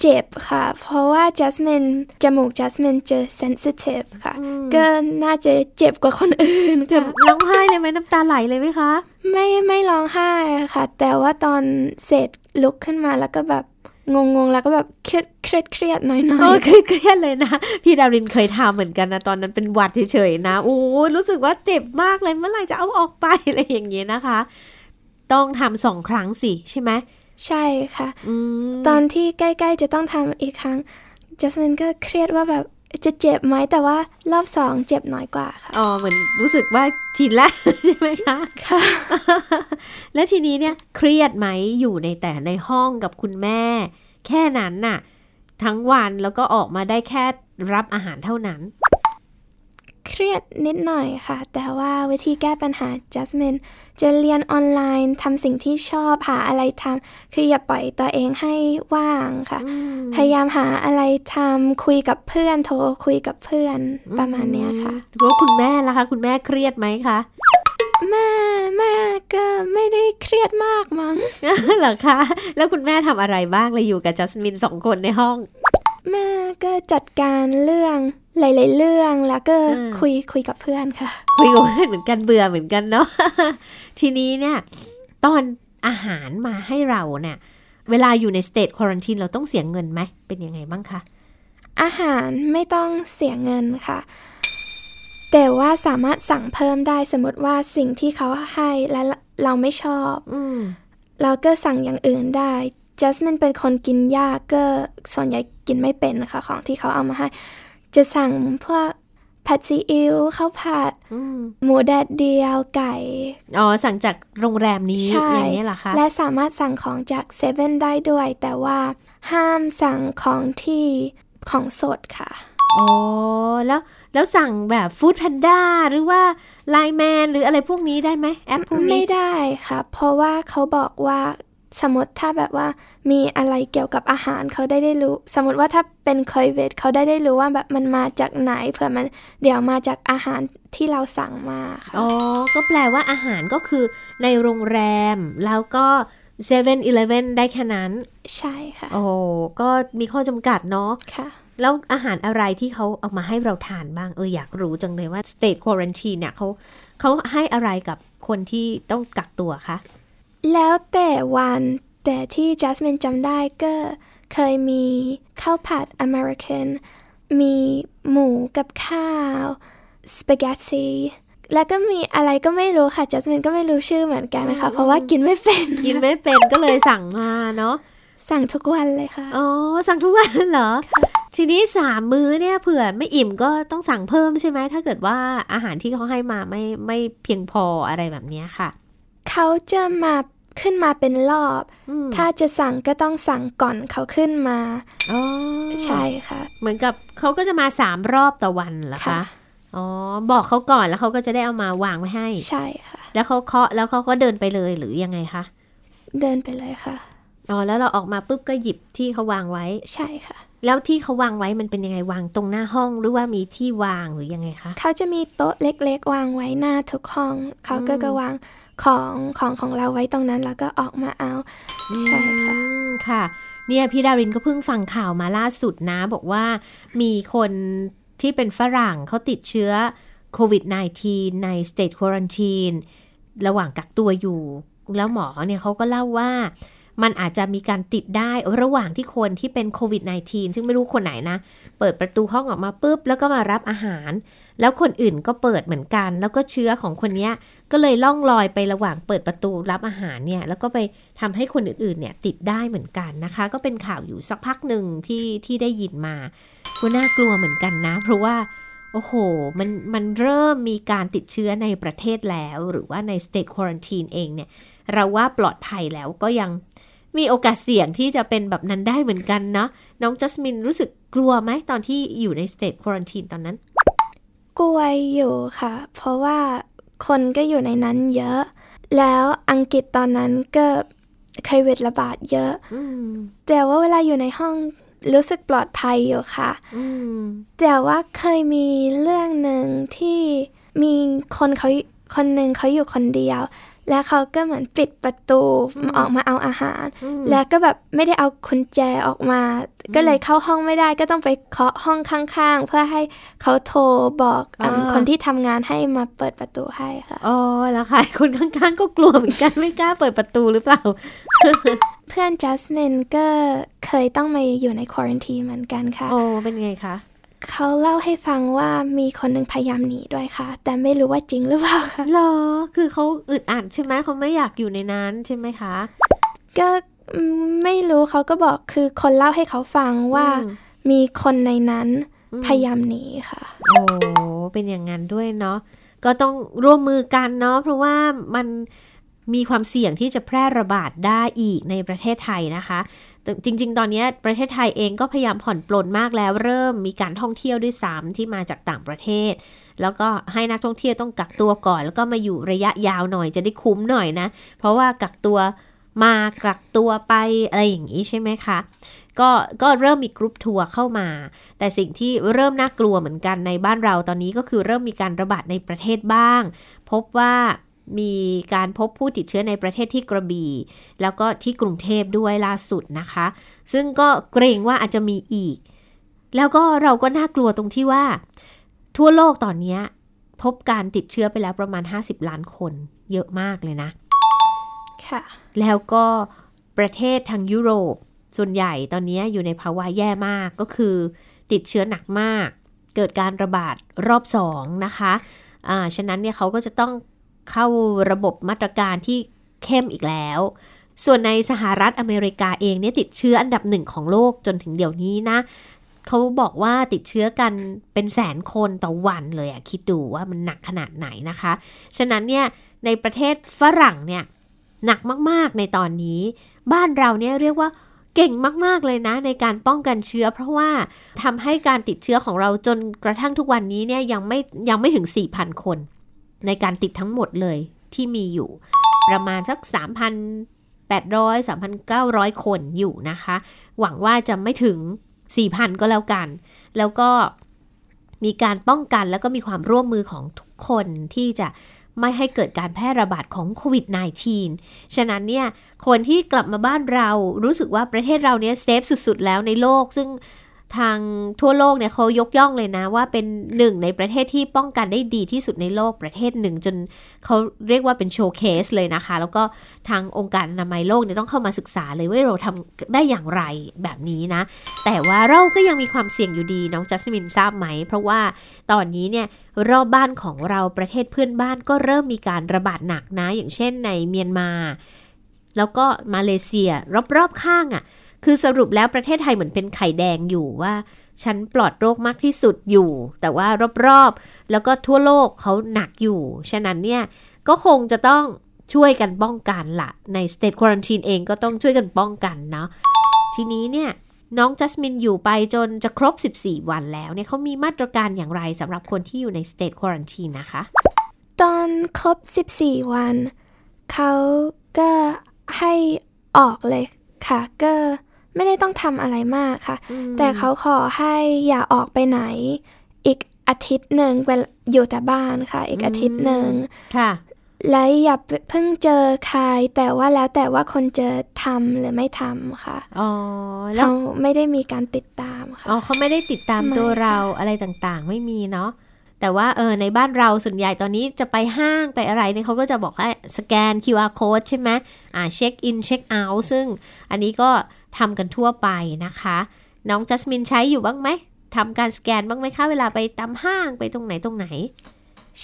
[0.00, 1.84] เจ็บค่ะ เพราะว่าจัสมิน
[2.22, 4.34] จมูกจัสมินจะเซนซิทีฟค่ะ
[4.74, 4.84] ก็
[5.24, 8.92] น่าจะเจ็บกว่าคนอื่นจะร้องไห้เลยไหมน้ำตาไหลเลยไหมคะ
[9.32, 10.30] ไม่ไม่ร้องไห้
[10.74, 11.62] ค่ะ แต่ว่าตอน
[12.06, 12.28] เสร็จ
[12.62, 13.64] ลุกขึ้นมาแล้วก็แบบ
[14.14, 14.16] ง
[14.46, 17.52] งๆ แล้วก็แบบเครียดเครียดเครียดหน่อยๆโอ้เครียดเลยนะ
[17.84, 20.76] พี่ดารินเคยทำเหมือนกันนะ ตอนนั้นเป็นหวัดเฉยๆนะ โอ้
[21.16, 24.38] รู้สึกว่าเจ็บมากเลยเมื่อไหร่จะเอาออกไปอะไรอย่างเงี้ยนะคะ
[25.32, 26.90] ต้องทำสองครั้งสิใช่ไหม
[27.46, 27.64] ใช่
[27.96, 28.08] ค่ะ
[28.88, 30.78] ตอนที่ใกล้ๆจะต้องทำอีกครั้ง
[31.40, 32.64] จัสมินก็เครียดว่าแบบ
[33.04, 33.96] จะเจ็บไหมแต่ว่า
[34.32, 36.84] รอบสองเจ็บน้อยกว่าค่ะ อ๋อ เหมือนรู้สึกว่า
[37.16, 37.52] ชินแล้ว
[37.84, 38.80] ใช่ไหมคะ ค่ะ
[40.14, 41.48] และทีนี้เนี่ยเครียดไหม
[41.80, 43.62] อยู่ในแต่ในห้องกับคุณแม่
[44.26, 44.98] แค่นั้นน่ะ
[45.64, 47.24] ทั้งวันแล้วก็ออกมาได้แค่
[47.74, 48.60] รับอาหารเท่านั้น
[50.06, 53.54] เครียดนิดหน่อยค่ะ แต่ว่าวิธีแก้ปัญหาจัสมิน
[54.00, 58.54] จะเรียนออนไลน์ทำสิ่งที่ชอบหาอะไรทำคืออย่าปล่อยตัวเองให้
[58.94, 59.60] ว่างค่ะ
[60.14, 61.02] พยายามหาอะไร
[61.34, 63.78] ทำคุยกับเพื่อน โทรคุยกับเพื่อน
[64.18, 67.18] ประมาณนี้ค่ะรู้คุณแม่ล่ะคะ คุณแม่เครียดไหมคะ
[68.10, 68.28] แม่
[68.78, 68.94] แม่
[69.34, 71.16] ก็ไม่ได้เครียดมากมั้ง
[71.78, 72.18] เหรอคะ
[72.56, 75.36] แล้วคุณแม่ทำอะไรบ้างเลยอยู่กับจัสมินสองคนในห้อง
[76.10, 76.26] แม่
[76.64, 77.98] ก็จัดการเรื่อง
[78.38, 79.56] หลายๆเรื่องแล้วก็
[79.98, 83.06] คุยคุยกับเพื่อนค่ะ คุยกับเพื่อนเหมือนกันเบื่อเหมือนกันเนาะ
[84.00, 84.56] ทีนี้เนี่ย
[85.24, 85.42] ตอน
[85.86, 87.36] อาหารมาให้เราเนี่ย
[87.90, 91.00] เวลาอยู่ในสเตทควอนตินเราต้องเสียเงินไหม เป็นยังไงบ้างคะ
[91.82, 93.98] อาหารไม่ต้องเสียเงินค่ะ
[95.32, 99.02] แต่ว่าสามารถสั่งเพิ่มได้สมมติว่าสิ่งที่เขาให้และ
[99.44, 100.14] เราไม่ชอบ
[101.22, 102.54] เราก็สั่งอย่างอื่นได้
[103.00, 104.62] จัสมินเป็นคนกินยากก็
[105.14, 107.26] ส่วนใหญ่กินไม่เป็นนะคะของที่เขาเอามาให้
[107.94, 108.30] จะสั่ง
[108.66, 108.90] พวก
[109.46, 110.92] ผัดซีอิ๊วข้าวผัด
[111.64, 112.94] หมูแดดเดียวไก่
[113.58, 118.78] อ๋อ สั่งจากโรงแรมนี้อย่างนี้เหรอคะ และสามารถสั่งของจากเซเว่นได้ด้วย แต่ว่า
[119.30, 120.86] ห้ามสั่งของที่
[121.50, 122.30] ของสดค่ะ
[122.74, 122.86] อ๋อ
[123.66, 123.80] แล้ว
[124.14, 125.60] แล้วสั่งแบบฟู้ดแพนด้า
[125.90, 126.22] หรือว่า
[126.70, 129.32] ไลแมนหรืออะไรพวกนี้ได้ไหมแอปพวกนี้ไม่ได้
[129.66, 131.20] ค่ะ เพราะว่าเขาบอกว่า
[131.80, 132.68] สมมติถ้าแบบว่า
[133.10, 139.06] มีอะไรเกี่ยวกับอาหารเขาได้ได้รู้ สมมติว่าถ้าเป็นโควิดเขาได้ได้รู้ว่าแบบมันมาจากไหนเผื่อมัน
[139.42, 140.40] เดี๋ยวมาจากอาหาร
[140.76, 142.08] ที่เราสั่งมาค่ะอ๋อ
[142.54, 143.84] ก็แปลว่าอาหารก็คือ
[144.22, 144.80] ในโรงแร
[145.16, 145.86] ม แล้วก็
[146.46, 147.90] เซเว่นอีเลฟเว่นได้แค่นั้น
[148.36, 149.02] ใช่ค่ะ โอ้
[149.60, 149.68] ก็
[150.00, 151.28] มีข้อจำกัดเนาะค่ะ
[151.60, 156.46] แล้วอาหารอะไรที่เขาเอามาให้เราทานบ้างเอออยากรู้จังเลยว่า state quarantine เนี่ยเขา
[157.00, 159.76] เขาให้อะไรกับคนที่ต้องกักตัวคะ
[160.52, 161.62] แล้วแต่วัน
[162.04, 163.74] แต่ที่จัสมินจำได้ก็
[164.32, 164.84] เคยมี
[165.42, 166.66] ข้าวผัดอเมริกัน
[167.40, 167.56] มี
[168.10, 169.44] หมูกับข้าว
[170.16, 170.86] สปาเกตตี
[171.54, 177.76] แล้วก็มีอะไรก็ไม่รู้ค่ะจัสมินก็ไม่รู้ชื่อเหมือนกันนะคะ เพราะว่ากินไม่เป็น กินไม่เป็นก็เลยสั่งมาเนาะ
[178.30, 179.46] สั่งทุกวันเลยค่ะอ๋อ
[179.88, 180.70] สั่งทุกวันเหรอ
[181.36, 185.18] ทีนี้สามมื้อเนี่ยเผื่อไม่อิ่มก็ต้องสั่งเพิ่มใช่ไหมถ้าเกิดว่า
[185.52, 188.68] อาหารที่เขาให้มาไม่ไม่เพียงพออะไรแบบนี้ค่ะ
[189.30, 190.14] เขาจะมา
[190.60, 191.62] ขึ้นมาเป็นรอบ
[192.16, 194.58] ถ้าจะสั่งก็ต้องสั่งก่อนเขาขึ้นมา
[195.84, 199.22] ใช่ค่ะ เหมือนกับเขาก็จะมาสามรอบต่อวันเหรอคะ
[199.76, 199.84] อ๋อ
[200.30, 205.42] บอกเขาก่อนแล้วเขาก็จะได้เอามาวางไว้ให้ ใช่ค่ะ แล้วเขาเคาะแล้วเขาก็เดินไปเลยหรือยังไงคะ
[206.20, 206.96] เดินไปเลยค่ะ
[207.50, 218.34] อ๋อแล้วเราออกมาปุ๊บก็หยิบที่เขาวางไว้ใช่ค่ะ แล้วที่เขาวางไว้มันเป็นยังไงวางตรงหน้าห้องหรือว่ามีที่วางหรือยังไงคะเขาจะมีโต๊ะเล็ก ๆ วางไว้หน้าทุกห้องเขาก็ก็วาง
[218.84, 221.32] ของของของเราไว้ตรงนั้นแล้วก็ออกมาเอา
[222.06, 222.56] ใช่ค่ะ
[223.08, 223.22] ค่ะ
[223.68, 226.44] เนี่ยพี่ดารินก็เพิ่งฟังข่าวมาล่าสุดนะ บอกว่า
[227.00, 227.50] มีคน
[228.20, 229.72] ที่เป็นฝรั่งเขาติดเชื้อ
[230.34, 230.62] โควิด
[231.04, 232.76] -19 ใน state quarantine
[233.46, 234.42] ระหว่างกักตัวอยู่
[234.96, 236.30] แล้วหมอเนี่ยเขาก็เล่าว่า
[237.02, 241.36] มันอาจจะมีการติดได้ระหว่างที่คนที่เป็นโควิด -19 ซึ่งไม่รู้คนไหนนะ
[241.78, 244.10] เปิดประตูห้องออกมาปุ๊บ แล้วก็มารับอาหาร
[244.60, 247.30] แล้วคนอื่นก็เปิดเหมือนกัน แล้วก็เชื้อของคนนี้
[247.72, 250.78] ก็เลยล่องลอยไประหว่างเปิดประตูรับอาหารเนี่ย แล้วก็ไป
[251.20, 256.16] ทำให้คนอื่นๆเนี่ยติดได้เหมือนกันนะคะ ก็เป็นข่าวอยู่สักพักหนึ่งที่ที่ได้ยินมา
[256.80, 258.36] ก็น่ากลัวเหมือนกันนะ เพราะว่า
[258.92, 259.12] โอ้โห
[259.58, 264.48] มัน มันเริ่มมีการติดเชื้อในประเทศแล้ว หรือว่าใน state quarantine เองเนี่ย
[264.92, 266.50] เราว่าปลอดภัยแล้วก็ยัง
[267.18, 269.68] มีโอกาสเสี่ยงที่จะเป็นแบบนั้นได้เหมือนกันเนาะ
[270.02, 273.56] น้องจัสมินรู้สึกกลัวไหมตอนที่อยู่ในสเตจควอนตินตอนนั้น
[274.58, 274.78] กลัว
[275.14, 276.38] อยู่ค่ะ เพราะว่า
[277.06, 278.40] คนก็อยู่ในนั้นเยอะ
[278.96, 280.66] แล้วอังกฤษตอนนั้นก็
[281.46, 282.52] เคยเวทระบาดเยอะ
[283.48, 284.54] แต่ว่าเวลาอยู่ในห้อง
[285.12, 286.50] รู้สึกปลอดภัยอยู่ค่ะ
[287.60, 288.68] แต่ว่าเคยมี
[289.00, 289.64] เรื่องหนึ่ง
[289.96, 290.20] ที่
[290.82, 290.92] มี
[291.38, 291.68] คนเขา
[292.14, 293.40] คนหนึ่งเขาอยู่คนเดียว
[293.90, 295.42] แล้วเขาก็เหมือนปิดประตู
[295.96, 296.84] ออกมาเอาอาหาร
[297.30, 299.40] แล้วก็แบบไม่ได้เอาคุญแจออกมา
[299.94, 303.00] ก็เลยเข้าห้องไม่ได้ก็ต้องไปเคาะห้องข้าง ๆ เพื่อให้
[303.42, 303.82] เขาโทร
[304.22, 307.36] บอกอคนที่ทำงานให้มาเปิดประตูให้ค่ะอ๋อ
[307.72, 310.80] แล้วค่ะ คนข้างๆ ก็กลัวเหมือนกันไม่กล้าเปิดประตูหรือเปล่า
[312.08, 313.26] เพื่อนจัสมินก็
[313.86, 316.94] เคยต้องมาอยู่ในควอรันทีเหมือนกันค่ะ โอ้เป็นไงคะ
[317.48, 322.32] เขาเล่าให้ฟังว่ามีคนหนึ่งพยายามหนีด้วยค่ะ แต่ไม่รู้ว่าจริงหรือเปล่าค่ะหรอ
[322.76, 325.74] คือเขาอึดอัดใช่ไหมเขาไม่อยากอยู่ในนั้นใช่ไหมคะ
[326.58, 326.68] ก็
[327.64, 330.26] ไม่รู้เขาก็บอกคือคนเล่าให้เขาฟังว่า
[330.90, 331.88] มีคนในนั้น
[332.46, 333.80] พยายามหนีค่ะ โอ้
[334.52, 335.58] เป็นอย่างนั้นด้วยเนาะ
[336.04, 337.94] ก็ต้องร่วมมือกันเนาะเพราะว่า
[338.34, 338.46] มัน
[339.34, 342.80] มีความเสี่ยงที่จะแพร่ระบาดได้อีกในประเทศไทยนะคะ
[343.44, 349.32] จริง ๆ ตอนนี้ประเทศไทยเองก็พยายามผ่อนปลนมากแล้ว เริ่มมีการท่องเที่ยวด้วยซ้ำที่มาจากต่างประเทศ
[349.80, 354.26] แล้วก็ให้นักท่องเที่ยวต้องกักตัวก่อน แล้วก็มาอยู่ระยะยาวหน่อยจะได้คุ้มหน่อยนะ
[354.58, 355.38] เพราะว่ากักตัว
[356.02, 357.14] มากักตัวไป
[357.50, 358.58] อะไรอย่างนี้ใช่ไหมคะ
[359.20, 359.30] ก็
[359.62, 361.08] ก็เริ่มมีกรุ๊ปทัวร์เข้ามา
[361.58, 366.42] แต่สิ่งที่เริ่มน่ากลัวเหมือนกันในบ้านเราตอนนี้ก็คือเริ่มมีการระบาดในประเทศบ้าง
[366.90, 367.34] พบว่า
[367.98, 368.12] มี
[368.54, 370.52] การพบผู้ติดเชื้อในประเทศที่กระบี่
[371.00, 373.26] แล้วก็ที่กรุงเทพด้วยล่าสุดนะคะ
[373.72, 375.56] ซึ่งก็เกรงว่าอาจจะมีอีก
[376.36, 378.04] แล้วก็เราก็น่ากลัวตรงที่ว่า
[378.96, 379.78] ทั่วโลกตอนนี้
[380.42, 382.72] พบการติดเชื้อไปแล้วประมาณ 50 ล้านคน
[383.12, 383.90] เยอะมากเลยนะ
[385.06, 385.22] ค่ะ
[385.60, 386.04] แล้วก็
[386.78, 387.94] ประเทศทางยุโรป
[388.36, 390.94] ส่วนใหญ่ตอนนี้อยู่ในภาวะแย่มากก็คือ
[391.52, 392.48] ติดเชื้อหนักมาก
[392.96, 393.76] เกิดการระบาด
[394.08, 396.92] รอบสองนะคะะฉะนั้นเนี่ยเขาก็จะต้อง
[397.50, 397.66] เข้า
[398.10, 399.18] ระบบมาตรการที่
[399.64, 400.40] เข้มอีกแล้ว
[401.04, 405.38] ส่วนในสหรัฐอเมริกาเองเนี่ยติดเชื้ออันดับหนึ่งของโลกจนถึงเดี๋ยวนี้นะ
[406.06, 407.52] เขาบอกว่าติดเชื้อกัน
[407.94, 411.52] เป็นแสนคนต่อวันเลยอะคิดดูว่ามันหนักขนาดไหนนะคะ
[411.96, 412.44] ฉะนั้นเนี่ย
[412.84, 414.22] ในประเทศฝรั่งเนี่ย
[414.86, 415.00] หนัก
[415.30, 416.20] มากๆในตอนนี้
[416.72, 417.68] บ้านเราเนี่ยเรียกว่า
[418.16, 418.32] เก่ง
[418.64, 420.70] มาก ๆ เลยนะในการป้องกันเชื้อ เพราะว่า
[421.22, 424.38] ทำให้การติดเชื้อของเราจนกระทั่งทุกวันนี้เนี่ยยังไม่
[424.70, 425.78] ยังไม่ถึง 4,000 คน
[426.46, 427.58] ในการติดทั้งหมดเลย
[427.94, 428.50] ที่มีอยู่
[429.08, 433.36] ประมาณสัก 3,800 3,900 คนอยู่นะคะ
[433.80, 434.78] หวังว่าจะไม่ถึง
[435.28, 436.28] 4,000 ก็แล้วกัน
[436.78, 437.10] แล้วก็
[438.24, 441.48] มีการป้องกันแล้วก็มีความร่วมมือของทุกคนที่จะ
[442.00, 443.84] ไม่ให้เกิดการแพร่ระบาดของโควิด
[444.40, 445.46] -19 ฉะนั้นเนี่ย
[445.86, 447.10] คนที่กลับมาบ้านเรา
[447.44, 450.08] รู้สึกว่าประเทศเราเนี่ยเซฟสุด ๆ แล้วในโลก ซึ่ง
[450.78, 450.98] ทาง
[451.40, 456.76] ทั่วโลกเนี่ยเขายกย่องเลยนะ ว่าเป็นหนึ่งในประเทศที่ป้องกันได้ดีที่สุดในโลกประเทศหนึ่ง จน
[457.24, 457.36] เขา
[457.68, 459.42] เรียกว่าเป็นโชว์เคสเลยนะคะ แล้วก็
[459.88, 463.42] ทางองค์การอนามัยโลกเนี่ยต้องเข้ามาศึกษาเลยว่าเราทำได้อย่างไร
[463.82, 464.42] แบบนี้นะ
[464.84, 468.20] แต่ว่าเราก็ยังมีความเสี่ยงอยู่ดีน้องจัสมินทราบไหม เพราะว่า
[468.70, 469.26] ตอนนี้เนี่ย
[469.70, 474.50] รอบบ้านของเราประเทศเพื่อนบ้านก็เริ่มมีการระบาดหนักนะ อย่างเช่นในเมียนมา
[475.56, 476.70] แล้วก็มาเลเซีย
[477.16, 477.82] รอบๆข้างอะ่ะ
[478.24, 480.74] คือสรุปแล้วประเทศไทยเหมือนเป็นไข่แดงอยู่ว่า
[481.22, 483.48] ฉันปลอดโรคมากที่สุดอยู่ แต่ว่า
[483.86, 487.02] รอบๆ แล้วก็ทั่วโลกเขาหนักอยู่ ฉะนั้นเนี่ย
[487.48, 488.24] ก็คงจะต้อง
[488.74, 492.68] ช่วยกันป้องกันละใน state quarantine เองก็ต้องช่วยกันป้องกันเนาะ
[493.34, 493.90] ทีนี้เนี่ย
[494.38, 500.62] น้องจัสมินอยู่ไปจนจะครบ 14 วันแล้วเนี่ยเขามีมาตรการอย่างไรสำหรับคนที่อยู่ใน state quarantine นะคะ
[501.40, 502.18] ตอนครบ
[502.56, 503.16] 14 วัน
[503.92, 504.12] เขา
[504.78, 504.92] ก็
[505.58, 505.74] ให้
[506.38, 506.84] ออกเลย
[507.26, 507.74] ค่ะก็
[508.36, 509.76] ไม่ได้ต้องทำอะไรมากค่ะ
[510.18, 511.16] แต่เขาขอให้
[511.48, 512.20] อย่าออกไปไหน
[513.06, 516.46] อีกอาทิตย์หนึ่งเวลอยู่แต่บ้านค่ะ อีกอาทิตย์หนึ่ง
[516.96, 517.10] ค่ะ
[517.70, 518.16] และอย่า
[518.50, 519.42] เพิ่งเจอใคร
[519.76, 521.08] แต่ว่าแล้วแต่ว่าคนจะ
[521.42, 523.10] ทำหรือไม่ทำค่ะอ๋อ
[523.76, 523.90] เขา
[524.22, 528.70] ไม่ได้มีการติดตามค่ะอ๋อเขาไม่ได้ติดตามตัวเราอะไรต่างๆ ไม่มีเนาะ
[529.20, 534.70] แต่ว่าเออในบ้านเราส่วนใหญ่ตอนนี้จะไปห้างไปอะไรเนี่ยเขาก็จะบอกให้สแกน QR code ใช่ไหม
[535.14, 536.66] อ่าเช็คอินเช็คเอาท์ซึ่ง
[537.10, 537.50] อันนี้ก็
[537.98, 538.68] ทำกันทั่วไป
[539.04, 539.38] นะคะ
[539.88, 541.08] น้องจัสมินใช้อยู่บ้างไหม
[541.56, 544.46] ทำการสแกนบ้างไหมคะเวลาไปตามห้างไปตรงไหนตรงไหน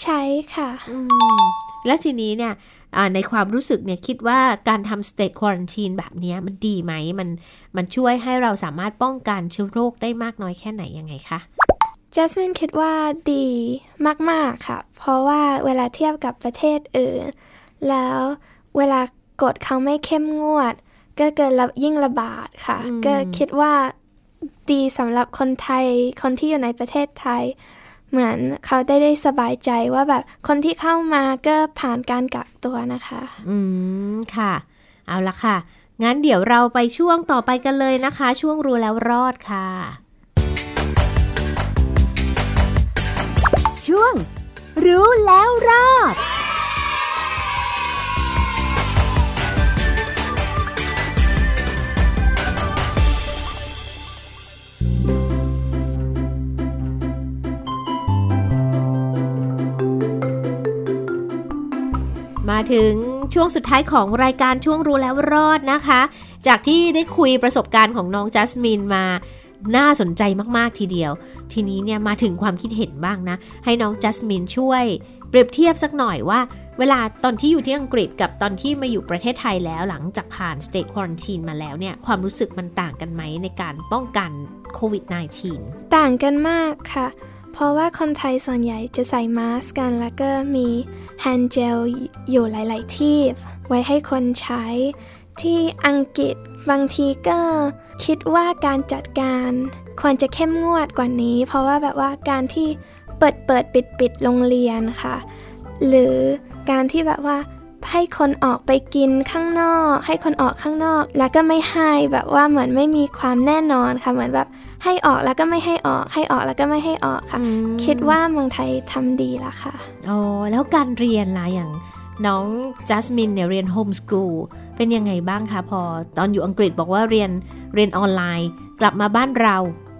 [0.00, 0.20] ใช้
[0.54, 0.98] ค่ะอื
[1.38, 1.40] ม
[1.86, 2.52] แล้วทีนี้เนี่ย
[3.14, 7.28] ในความรู้สึกเนี่ยคิดว่าการทำสเตทควอนตีนแบบนี้มันดีไหมมัน
[7.76, 11.38] มันช่วยให้เราสามารถป้องกันเชื้อโรคได้มากน้อยแค่ไหนยังไงคะ
[12.14, 12.92] จัสมินคิดว่า
[13.32, 13.46] ดี
[14.30, 17.24] มาก ๆ ค่ะ เพราะว่าเวลาเทียบกับประเทศอื่น
[17.88, 18.18] แล้ว
[18.76, 19.00] เวลา
[19.42, 20.74] กฎเขาไม่เข้มงวด
[21.18, 21.52] ก็เกิด
[21.84, 23.72] ยิ่งระบาดค่ะ ก็คิดว่า
[24.70, 25.86] ดีสำหรับคนไทย
[26.22, 27.44] คนที่อยู่ในประเทศไทย
[28.10, 33.58] เหมือนเขาได้ได้สบายใจว่าแบบคนที่เข้ามาก็ผ่านการกักตัวนะคะ อื
[34.14, 34.52] ม ค่ะ
[35.08, 35.56] เอาละค่ะ
[36.02, 39.66] งั้นเดี๋ยวเราไปช่วงต่อไปกันเลยนะคะ ช่วงรู้แล้วรอดค่ะ
[43.86, 44.14] ช่วง
[44.84, 46.14] รู้แล้วรอด
[62.50, 62.92] มาถึง
[63.34, 66.00] ช่วงสุดท้ายของรายการช่วงรู้แล้วรอดนะคะ
[66.46, 69.04] จากที่ได้คุยประสบการณ์ของน้องจัสมินมา
[69.76, 70.22] น่าสนใจ
[70.56, 71.12] มาก ๆ ทีเดียว
[71.52, 74.84] ทีนี้เนี่ยมาถึงความคิดเห็นบ้างนะ ให้น้องจัสมินช่วย
[75.28, 76.40] เปรียบเทียบสักหน่อยว่า
[76.78, 84.30] เวลาตอนที่อยู่ที่อังกฤษกับตอนที่มาอยู่ประเทศไทยแล้วหลังจากผ่านสเต e ควอนตีนมาแล้วเนี่ย ความรู้สึกมันต่างกันไหมในการป้องกัน
[84.74, 85.04] โควิด
[85.48, 87.06] -19 ต่างกันมากค่ะ
[87.58, 90.68] เพราะว่าคนไทยส่วนใหญ่จะใส่มาสก์กัน แล้วก็มี
[91.20, 91.78] hand gel
[92.30, 93.18] อยู่หลาย ๆ ที่
[93.68, 94.64] ไว้ให้คนใช้
[95.42, 96.36] ที่อังกฤษ
[96.70, 97.40] บางทีก็
[98.04, 99.50] คิดว่าการจัดการ
[100.00, 102.68] ควรจะเข้มงวดกว่านี้ เพราะว่าแบบว่าการที่
[103.18, 105.16] เปิดเปิดปิดปิดโรงเรียนค่ะ
[105.86, 106.16] หรือ
[106.70, 107.38] การที่แบบว่า
[107.90, 114.48] ให้คนออกไปกินข้างนอก ให้คนออกข้างนอก แล้วก็ไม่ให้แบบว่าเหมือนไม่มีความแน่นอนค่ะเหมือนแบบ
[114.84, 119.74] ให้ออกแล้วก็ไม่ให้ออก ให้ออกแล้วก็ไม่ให้ออกค่ะอืมคิดว่าเมืองไทยทำดีแล้วค่ะ
[120.06, 120.18] โอ้
[120.50, 121.70] แล้วการเรียนล่ะอย่าง
[122.26, 122.46] น้อง
[122.88, 124.34] จัสมินเนี่ยเรียน homeschool
[124.76, 125.80] เป็นยังไงบ้างคะพอ
[126.18, 127.30] ตอนอยู่อังกฤษบอกว่าเรียน
[127.74, 128.48] เรียนออนไลน์
[128.80, 129.56] กลับมาบ้านเรา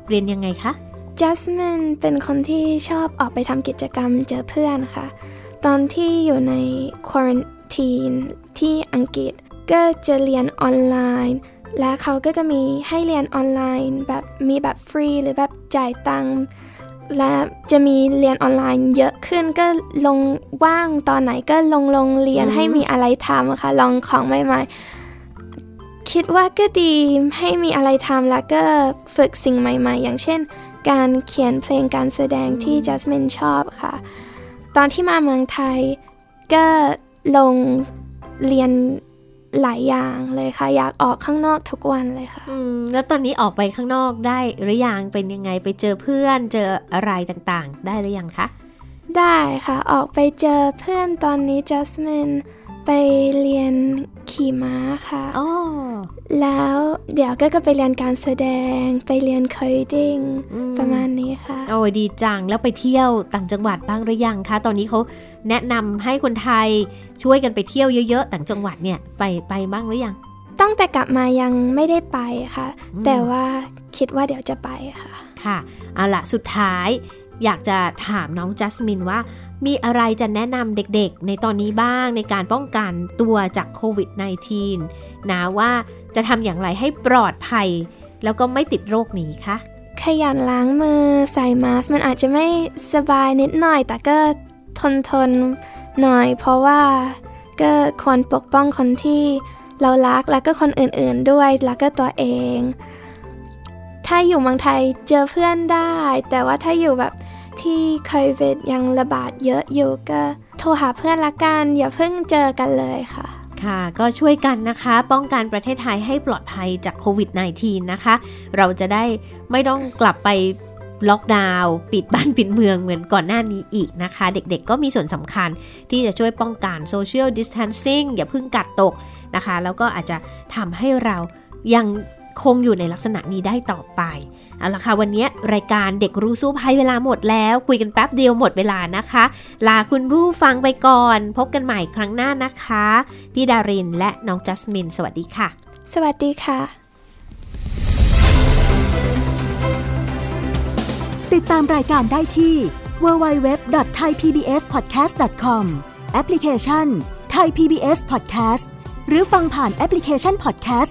[0.09, 0.73] เรียนยังไงคะ
[1.21, 5.07] จัสมินเป็นคนที่ชอบออกไปทำกิจกรรมเจอเพื่อนค่ะ
[5.65, 6.55] ตอนที่อยู่ใน
[7.09, 8.13] quarantine
[8.59, 9.33] ที่อังกฤษ
[9.73, 10.97] ก็จะเรียนออนไล
[11.29, 11.39] น์
[11.81, 16.39] และเขาก็จะมีให้เรียนออนไลน์แบบมีแบบฟรีหรือแบบจ่ายตังค์
[17.19, 17.33] และ
[17.71, 19.67] จะมีเรียนออนไลน์เยอะขึ้นก็
[20.07, 20.19] ลง
[20.65, 26.95] ว่างตอนไหนก็ลงลงเรียนอืมให้มีอะไรทำอะค่ะลองของใหม่ๆ คิดว่าก็ดี
[27.39, 28.63] ให้มีอะไรทำแล้วก็
[29.17, 30.41] ฝึกสิ่งใหม่ๆ อย่างเช่น
[30.91, 33.95] การเขียนเพลงการแสดงที่จัสมินชอบค่ะ
[34.77, 35.81] ตอนที่มาเมืองไทย
[36.55, 36.67] ก็
[37.37, 37.55] ลง
[38.47, 38.71] เรียน
[39.63, 48.47] หลายอย่างเลยค่ะ อยากออกข้างนอกทุกวันเลยค่ะ อืม แล้วตอนนี้ออกไปข้างนอกได้หรือยังเป็นยังไงไปเจอเพื่อนเจออะไรต่างๆ ได้หรือยังคะ
[49.17, 52.31] ได้ค่ะ ออกไปเจอเพื่อนตอนนี้จัสมิน
[52.87, 52.91] ไป
[53.41, 53.75] เรียน
[54.33, 54.75] ขี่ม้า
[55.09, 55.49] ค่ะอ๋อ
[56.41, 56.77] แล้ว
[57.15, 58.49] เดี๋ยวก็ก็ไปเรียนการแสด
[58.83, 60.23] ง ไปเรียน coding
[60.55, 64.99] อืมประมาณนี้ค่ะ โอ้ยดีจัง แล้วไปเที่ยวต่างจังหวัดบ้างหรือยังคะ ตอนนี้เขา
[65.49, 66.69] แนะนำให้คนไทย
[67.23, 70.15] ช่วยกันไปเที่ยวเยอะๆ ต่างจังหวัดเนี่ยไปไปบ้างหรือยัง
[70.61, 72.19] ต้องแต่กลับมายังไม่ได้ไป
[72.57, 73.45] ค่ะอืมแต่ว่า
[73.97, 74.71] คิดว่าเดี๋ยวจะไป
[75.03, 75.57] ค่ะ ค่ะ
[75.95, 76.89] เอาละสุดท้าย
[77.45, 79.19] อยากจะถามน้องจัสมินว่า
[79.67, 84.09] มีอะไรจะแนะนำเด็กๆ ในตอนนี้บ้างในการป้องกันตัวจากโควิด
[84.71, 85.71] -19 นะว่า
[86.15, 87.69] จะทำอย่างไรให้ปลอดภัย
[88.25, 89.57] แล้วก็ไม่ติดโรคนี้คะ
[90.03, 92.47] ขยันล้างมือใส่มาสก์มันอาจจะไม่
[92.93, 94.19] สบายนิดหน่อย แต่ก็
[94.81, 95.31] ทนทน
[96.01, 96.81] หน่อย เพราะว่า
[97.61, 97.73] ก็
[98.03, 99.25] ควรปกป้องคนที่
[99.81, 102.25] เรารักแล้วก็คนอื่นๆด้วยแล้วก็ตัวเอ
[102.57, 102.59] ง
[104.07, 105.93] ถ้าอยู่เมืองไทยเจอเพื่อนได้
[106.31, 107.13] แต่ว่าถ้าอยู่แบบ
[107.63, 110.23] ที่โควิดยังระบาดเยอะอยู่ก็
[110.59, 113.27] โทรหาเพื่อนละกัน อย่าเพิ่งเจอกันเลยค่ะ
[113.65, 117.29] ค่ะก็ช่วยกันนะคะ ป้องกันประเทศไทยให้ปลอดภัยจากโควิด
[117.61, 118.15] -19 นะคะ
[118.57, 119.05] เราจะได้
[119.51, 120.29] ไม่ต้องกลับไป
[121.09, 125.49] ล็อกดาวน์ปิดบ้านปิดเมืองเหมือนก่อนหน้านี้อีกนะคะ เด็กๆก็มีส่วนสำคัญ
[125.91, 128.93] ที่จะช่วยป้องกัน Social Distancing อย่าเพิ่งกัดตก
[129.37, 130.17] นะคะ แล้วก็อาจจะ
[130.55, 131.17] ทำให้เรา
[131.75, 131.87] ยัง
[132.43, 134.03] คงอยู่ในลักษณะนี้ได้ต่อไป
[134.59, 139.25] เอาละค่ะ วันนี้รายการเด็กรู้สู้ภัยเวลาหมดแล้ว คุยกันแป๊บเดียวหมดเวลานะคะ
[139.67, 142.87] ลาคุณผู้ฟังไปก่อน พบกันใหม่ครั้งหน้านะคะ
[143.35, 145.49] พี่ดารินและน้องจัสมิน สวัสดีค่ะ
[145.95, 146.61] สวัสดีค่ะ
[151.33, 152.55] ติดตามรายการได้ที่
[153.05, 155.65] www.thaipbspodcast.com
[156.13, 156.87] แอปพลิเคชัน
[157.35, 158.65] Thai PBS Podcast
[159.09, 160.91] หรือฟังผ่านแอปพลิเคชัน Podcast